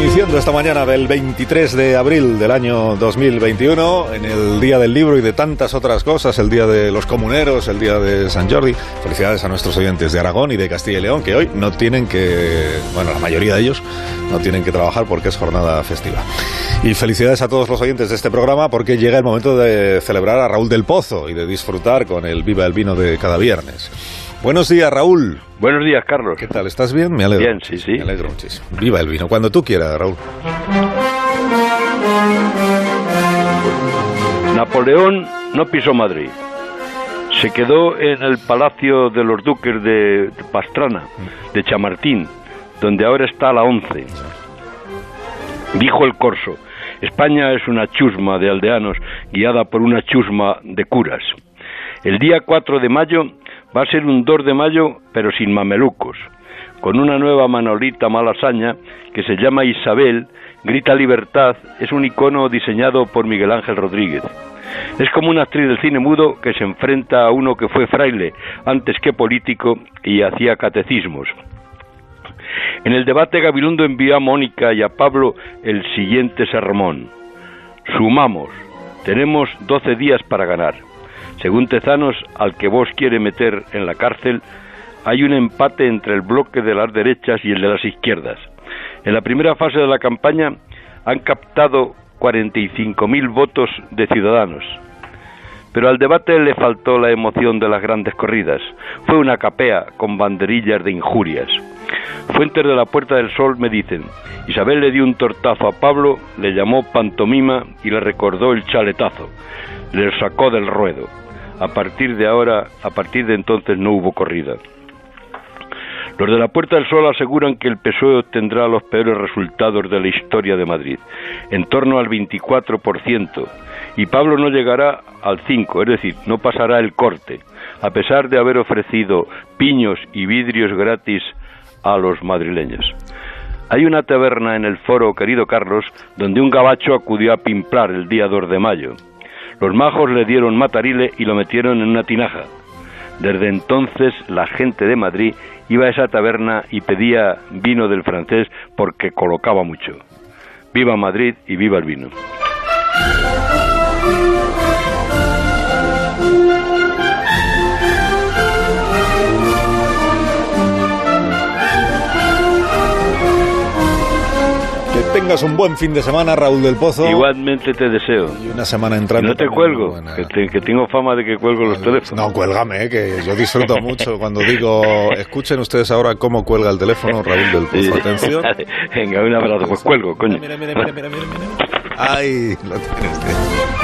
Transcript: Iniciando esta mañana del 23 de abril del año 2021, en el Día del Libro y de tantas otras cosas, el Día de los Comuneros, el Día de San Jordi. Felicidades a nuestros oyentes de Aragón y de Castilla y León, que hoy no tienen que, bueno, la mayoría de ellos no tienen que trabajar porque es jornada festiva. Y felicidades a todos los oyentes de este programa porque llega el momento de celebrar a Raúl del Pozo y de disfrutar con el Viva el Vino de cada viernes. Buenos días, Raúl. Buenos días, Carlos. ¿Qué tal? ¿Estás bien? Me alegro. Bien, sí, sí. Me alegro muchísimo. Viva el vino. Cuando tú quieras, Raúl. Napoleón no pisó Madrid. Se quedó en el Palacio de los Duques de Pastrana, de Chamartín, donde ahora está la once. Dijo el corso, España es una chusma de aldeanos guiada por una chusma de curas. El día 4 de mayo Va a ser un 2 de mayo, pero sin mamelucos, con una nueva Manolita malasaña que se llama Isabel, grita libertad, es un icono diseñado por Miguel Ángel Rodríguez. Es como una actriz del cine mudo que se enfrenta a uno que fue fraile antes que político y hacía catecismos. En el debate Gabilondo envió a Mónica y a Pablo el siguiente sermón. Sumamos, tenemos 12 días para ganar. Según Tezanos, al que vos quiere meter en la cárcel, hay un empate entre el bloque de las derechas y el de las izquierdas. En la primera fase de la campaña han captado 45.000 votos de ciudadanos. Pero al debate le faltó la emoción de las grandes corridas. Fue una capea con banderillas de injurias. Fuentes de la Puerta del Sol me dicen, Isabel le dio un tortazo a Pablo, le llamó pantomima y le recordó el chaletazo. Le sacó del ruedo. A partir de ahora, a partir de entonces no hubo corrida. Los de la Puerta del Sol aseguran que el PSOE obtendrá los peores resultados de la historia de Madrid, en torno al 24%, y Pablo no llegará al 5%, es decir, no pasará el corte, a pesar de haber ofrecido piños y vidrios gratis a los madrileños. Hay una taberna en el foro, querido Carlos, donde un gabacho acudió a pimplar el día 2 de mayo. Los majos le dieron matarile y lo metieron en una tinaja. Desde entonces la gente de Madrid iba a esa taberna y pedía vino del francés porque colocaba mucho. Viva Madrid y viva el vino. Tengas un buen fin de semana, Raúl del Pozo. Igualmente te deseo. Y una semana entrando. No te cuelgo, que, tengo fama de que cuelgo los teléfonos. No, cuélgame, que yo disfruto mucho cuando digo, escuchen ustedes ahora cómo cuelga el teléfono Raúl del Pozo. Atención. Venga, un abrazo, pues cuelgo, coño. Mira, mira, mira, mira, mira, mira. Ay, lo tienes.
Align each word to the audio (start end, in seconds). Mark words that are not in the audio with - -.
Iniciando 0.00 0.38
esta 0.38 0.50
mañana 0.50 0.86
del 0.86 1.06
23 1.06 1.76
de 1.76 1.94
abril 1.94 2.38
del 2.38 2.50
año 2.50 2.96
2021, 2.96 4.14
en 4.14 4.24
el 4.24 4.58
Día 4.58 4.78
del 4.78 4.94
Libro 4.94 5.18
y 5.18 5.20
de 5.20 5.34
tantas 5.34 5.74
otras 5.74 6.04
cosas, 6.04 6.38
el 6.38 6.48
Día 6.48 6.66
de 6.66 6.90
los 6.90 7.04
Comuneros, 7.04 7.68
el 7.68 7.78
Día 7.78 7.98
de 7.98 8.30
San 8.30 8.50
Jordi. 8.50 8.74
Felicidades 9.02 9.44
a 9.44 9.48
nuestros 9.48 9.76
oyentes 9.76 10.12
de 10.12 10.18
Aragón 10.18 10.52
y 10.52 10.56
de 10.56 10.70
Castilla 10.70 10.98
y 10.98 11.02
León, 11.02 11.22
que 11.22 11.36
hoy 11.36 11.50
no 11.54 11.70
tienen 11.72 12.06
que, 12.06 12.78
bueno, 12.94 13.12
la 13.12 13.18
mayoría 13.18 13.54
de 13.56 13.60
ellos 13.60 13.82
no 14.30 14.38
tienen 14.38 14.64
que 14.64 14.72
trabajar 14.72 15.04
porque 15.04 15.28
es 15.28 15.36
jornada 15.36 15.84
festiva. 15.84 16.24
Y 16.82 16.94
felicidades 16.94 17.42
a 17.42 17.48
todos 17.48 17.68
los 17.68 17.78
oyentes 17.82 18.08
de 18.08 18.14
este 18.14 18.30
programa 18.30 18.70
porque 18.70 18.96
llega 18.96 19.18
el 19.18 19.24
momento 19.24 19.58
de 19.58 20.00
celebrar 20.00 20.38
a 20.38 20.48
Raúl 20.48 20.70
del 20.70 20.84
Pozo 20.84 21.28
y 21.28 21.34
de 21.34 21.46
disfrutar 21.46 22.06
con 22.06 22.24
el 22.24 22.42
Viva 22.42 22.64
el 22.64 22.72
Vino 22.72 22.94
de 22.94 23.18
cada 23.18 23.36
viernes. 23.36 23.90
Buenos 24.42 24.70
días, 24.70 24.90
Raúl. 24.90 25.38
Buenos 25.60 25.84
días, 25.84 26.02
Carlos. 26.06 26.38
¿Qué 26.38 26.46
tal? 26.46 26.66
¿Estás 26.66 26.94
bien? 26.94 27.12
Me 27.12 27.24
alegro. 27.24 27.44
Bien, 27.44 27.60
sí, 27.62 27.76
sí. 27.76 27.92
Me 27.92 28.02
alegro 28.02 28.30
muchísimo. 28.30 28.66
Viva 28.80 28.98
el 28.98 29.08
vino. 29.08 29.28
Cuando 29.28 29.50
tú 29.50 29.62
quieras, 29.62 29.98
Raúl. 29.98 30.14
Napoleón 34.56 35.26
no 35.54 35.66
pisó 35.66 35.92
Madrid. 35.92 36.30
Se 37.42 37.50
quedó 37.52 37.98
en 37.98 38.22
el 38.22 38.38
Palacio 38.38 39.10
de 39.10 39.24
los 39.24 39.44
Duques 39.44 39.82
de 39.82 40.30
Pastrana, 40.50 41.04
de 41.52 41.62
Chamartín, 41.62 42.26
donde 42.80 43.04
ahora 43.04 43.26
está 43.26 43.52
la 43.52 43.62
once. 43.62 44.06
Dijo 45.78 46.04
el 46.04 46.14
corso, 46.14 46.56
España 47.02 47.52
es 47.52 47.68
una 47.68 47.86
chusma 47.88 48.38
de 48.38 48.50
aldeanos 48.50 48.96
guiada 49.32 49.64
por 49.64 49.82
una 49.82 50.02
chusma 50.02 50.56
de 50.62 50.84
curas. 50.86 51.22
El 52.02 52.18
día 52.18 52.40
4 52.40 52.80
de 52.80 52.88
mayo 52.88 53.24
Va 53.76 53.82
a 53.82 53.86
ser 53.86 54.04
un 54.04 54.24
2 54.24 54.44
de 54.44 54.54
mayo, 54.54 54.96
pero 55.12 55.30
sin 55.30 55.52
mamelucos, 55.52 56.16
con 56.80 56.98
una 56.98 57.18
nueva 57.18 57.46
Manolita 57.46 58.08
malasaña 58.08 58.74
que 59.14 59.22
se 59.22 59.36
llama 59.36 59.64
Isabel, 59.64 60.26
grita 60.64 60.94
libertad, 60.94 61.56
es 61.78 61.92
un 61.92 62.04
icono 62.04 62.48
diseñado 62.48 63.06
por 63.06 63.26
Miguel 63.26 63.52
Ángel 63.52 63.76
Rodríguez. 63.76 64.24
Es 64.98 65.08
como 65.10 65.30
una 65.30 65.42
actriz 65.42 65.68
del 65.68 65.80
cine 65.80 65.98
mudo 65.98 66.40
que 66.40 66.52
se 66.54 66.64
enfrenta 66.64 67.24
a 67.24 67.30
uno 67.30 67.54
que 67.54 67.68
fue 67.68 67.86
fraile 67.86 68.32
antes 68.64 68.96
que 69.00 69.12
político 69.12 69.78
y 70.04 70.22
hacía 70.22 70.56
catecismos. 70.56 71.28
En 72.84 72.92
el 72.92 73.04
debate 73.04 73.40
Gabilondo 73.40 73.84
envió 73.84 74.16
a 74.16 74.20
Mónica 74.20 74.72
y 74.72 74.82
a 74.82 74.88
Pablo 74.88 75.34
el 75.62 75.84
siguiente 75.94 76.46
sermón. 76.46 77.08
Sumamos, 77.96 78.48
tenemos 79.04 79.48
12 79.66 79.96
días 79.96 80.22
para 80.24 80.44
ganar. 80.44 80.74
Según 81.40 81.68
Tezanos, 81.68 82.16
al 82.38 82.54
que 82.54 82.68
vos 82.68 82.88
quiere 82.96 83.18
meter 83.18 83.64
en 83.72 83.86
la 83.86 83.94
cárcel, 83.94 84.42
hay 85.04 85.22
un 85.22 85.32
empate 85.32 85.86
entre 85.86 86.14
el 86.14 86.20
bloque 86.20 86.60
de 86.60 86.74
las 86.74 86.92
derechas 86.92 87.40
y 87.42 87.52
el 87.52 87.62
de 87.62 87.68
las 87.68 87.84
izquierdas. 87.84 88.38
En 89.04 89.14
la 89.14 89.22
primera 89.22 89.54
fase 89.54 89.78
de 89.78 89.86
la 89.86 89.98
campaña 89.98 90.52
han 91.06 91.20
captado 91.20 91.94
45.000 92.18 93.32
votos 93.32 93.70
de 93.90 94.06
ciudadanos. 94.06 94.62
Pero 95.72 95.88
al 95.88 95.98
debate 95.98 96.38
le 96.38 96.54
faltó 96.54 96.98
la 96.98 97.10
emoción 97.10 97.58
de 97.58 97.68
las 97.68 97.80
grandes 97.80 98.14
corridas. 98.16 98.60
Fue 99.06 99.16
una 99.16 99.38
capea 99.38 99.86
con 99.96 100.18
banderillas 100.18 100.84
de 100.84 100.90
injurias. 100.90 101.48
Fuentes 102.34 102.64
de 102.64 102.74
la 102.74 102.84
Puerta 102.84 103.16
del 103.16 103.30
Sol 103.30 103.56
me 103.56 103.70
dicen, 103.70 104.04
Isabel 104.48 104.80
le 104.80 104.90
dio 104.90 105.04
un 105.04 105.14
tortazo 105.14 105.68
a 105.68 105.80
Pablo, 105.80 106.18
le 106.38 106.52
llamó 106.52 106.82
pantomima 106.92 107.64
y 107.84 107.90
le 107.90 108.00
recordó 108.00 108.52
el 108.52 108.64
chaletazo. 108.64 109.30
Le 109.92 110.10
sacó 110.18 110.50
del 110.50 110.66
ruedo. 110.66 111.08
A 111.60 111.68
partir 111.68 112.16
de 112.16 112.26
ahora, 112.26 112.68
a 112.82 112.90
partir 112.90 113.26
de 113.26 113.34
entonces 113.34 113.78
no 113.78 113.92
hubo 113.92 114.12
corrida. 114.12 114.54
Los 116.18 116.30
de 116.30 116.38
la 116.38 116.48
Puerta 116.48 116.76
del 116.76 116.88
Sol 116.88 117.06
aseguran 117.06 117.56
que 117.56 117.68
el 117.68 117.78
PSOE 117.78 118.18
obtendrá 118.18 118.66
los 118.66 118.82
peores 118.84 119.16
resultados 119.16 119.88
de 119.90 120.00
la 120.00 120.08
historia 120.08 120.56
de 120.56 120.66
Madrid, 120.66 120.98
en 121.50 121.64
torno 121.64 121.98
al 121.98 122.08
24%, 122.08 123.48
y 123.96 124.06
Pablo 124.06 124.36
no 124.36 124.48
llegará 124.48 125.00
al 125.22 125.38
5%, 125.44 125.82
es 125.82 125.88
decir, 125.88 126.14
no 126.26 126.38
pasará 126.38 126.78
el 126.78 126.92
corte, 126.92 127.40
a 127.80 127.90
pesar 127.90 128.28
de 128.28 128.38
haber 128.38 128.58
ofrecido 128.58 129.26
piños 129.56 129.98
y 130.12 130.26
vidrios 130.26 130.72
gratis 130.76 131.22
a 131.82 131.96
los 131.96 132.22
madrileños. 132.22 132.84
Hay 133.70 133.84
una 133.84 134.02
taberna 134.02 134.56
en 134.56 134.64
el 134.64 134.78
foro, 134.78 135.14
querido 135.14 135.46
Carlos, 135.46 135.84
donde 136.16 136.40
un 136.40 136.50
gabacho 136.50 136.94
acudió 136.94 137.32
a 137.32 137.38
pimplar 137.38 137.90
el 137.90 138.08
día 138.08 138.26
2 138.26 138.50
de 138.50 138.58
mayo. 138.58 138.94
Los 139.60 139.74
majos 139.74 140.10
le 140.10 140.24
dieron 140.24 140.56
matarile 140.56 141.10
y 141.18 141.24
lo 141.24 141.34
metieron 141.34 141.82
en 141.82 141.88
una 141.88 142.04
tinaja. 142.04 142.44
Desde 143.20 143.48
entonces 143.48 144.14
la 144.28 144.46
gente 144.46 144.86
de 144.86 144.96
Madrid 144.96 145.34
iba 145.68 145.86
a 145.86 145.90
esa 145.90 146.08
taberna 146.08 146.64
y 146.70 146.80
pedía 146.80 147.36
vino 147.50 147.86
del 147.88 148.02
francés 148.02 148.48
porque 148.76 149.10
colocaba 149.10 149.62
mucho. 149.62 149.98
Viva 150.72 150.96
Madrid 150.96 151.34
y 151.46 151.56
viva 151.56 151.78
el 151.78 151.84
vino. 151.84 152.08
Tengas 165.30 165.42
un 165.44 165.56
buen 165.56 165.76
fin 165.76 165.94
de 165.94 166.02
semana, 166.02 166.34
Raúl 166.34 166.60
del 166.60 166.74
Pozo. 166.74 167.08
Igualmente 167.08 167.72
te 167.72 167.88
deseo. 167.88 168.34
Y 168.44 168.48
una 168.48 168.64
semana 168.64 168.96
entrando. 168.96 169.28
No 169.28 169.36
te 169.36 169.46
cuelgo, 169.46 169.94
que, 170.16 170.60
tengo 170.60 170.88
fama 170.88 171.14
de 171.14 171.24
que 171.24 171.36
cuelgo 171.36 171.66
los 171.66 171.80
teléfonos. 171.80 172.26
No, 172.26 172.32
cuélgame, 172.32 172.88
que 172.88 173.22
yo 173.24 173.36
disfruto 173.36 173.76
mucho 173.80 174.18
cuando 174.18 174.40
digo, 174.40 174.82
escuchen 175.12 175.60
ustedes 175.60 175.88
ahora 175.92 176.16
cómo 176.16 176.44
cuelga 176.44 176.70
el 176.70 176.78
teléfono 176.78 177.22
Raúl 177.22 177.52
del 177.52 177.66
Pozo. 177.66 177.94
Atención. 177.94 178.42
Venga, 178.96 179.22
un 179.22 179.34
abrazo, 179.36 179.66
pues 179.68 179.84
cuelgo, 179.84 180.16
coño. 180.18 180.36
Mira, 180.40 180.56
mira, 180.56 180.74
mira, 180.74 180.92
mira, 180.92 181.08
mira, 181.08 181.26
mira. 181.28 181.86
Ay, 181.96 182.56
lo 182.64 182.74
tienes. 182.74 183.79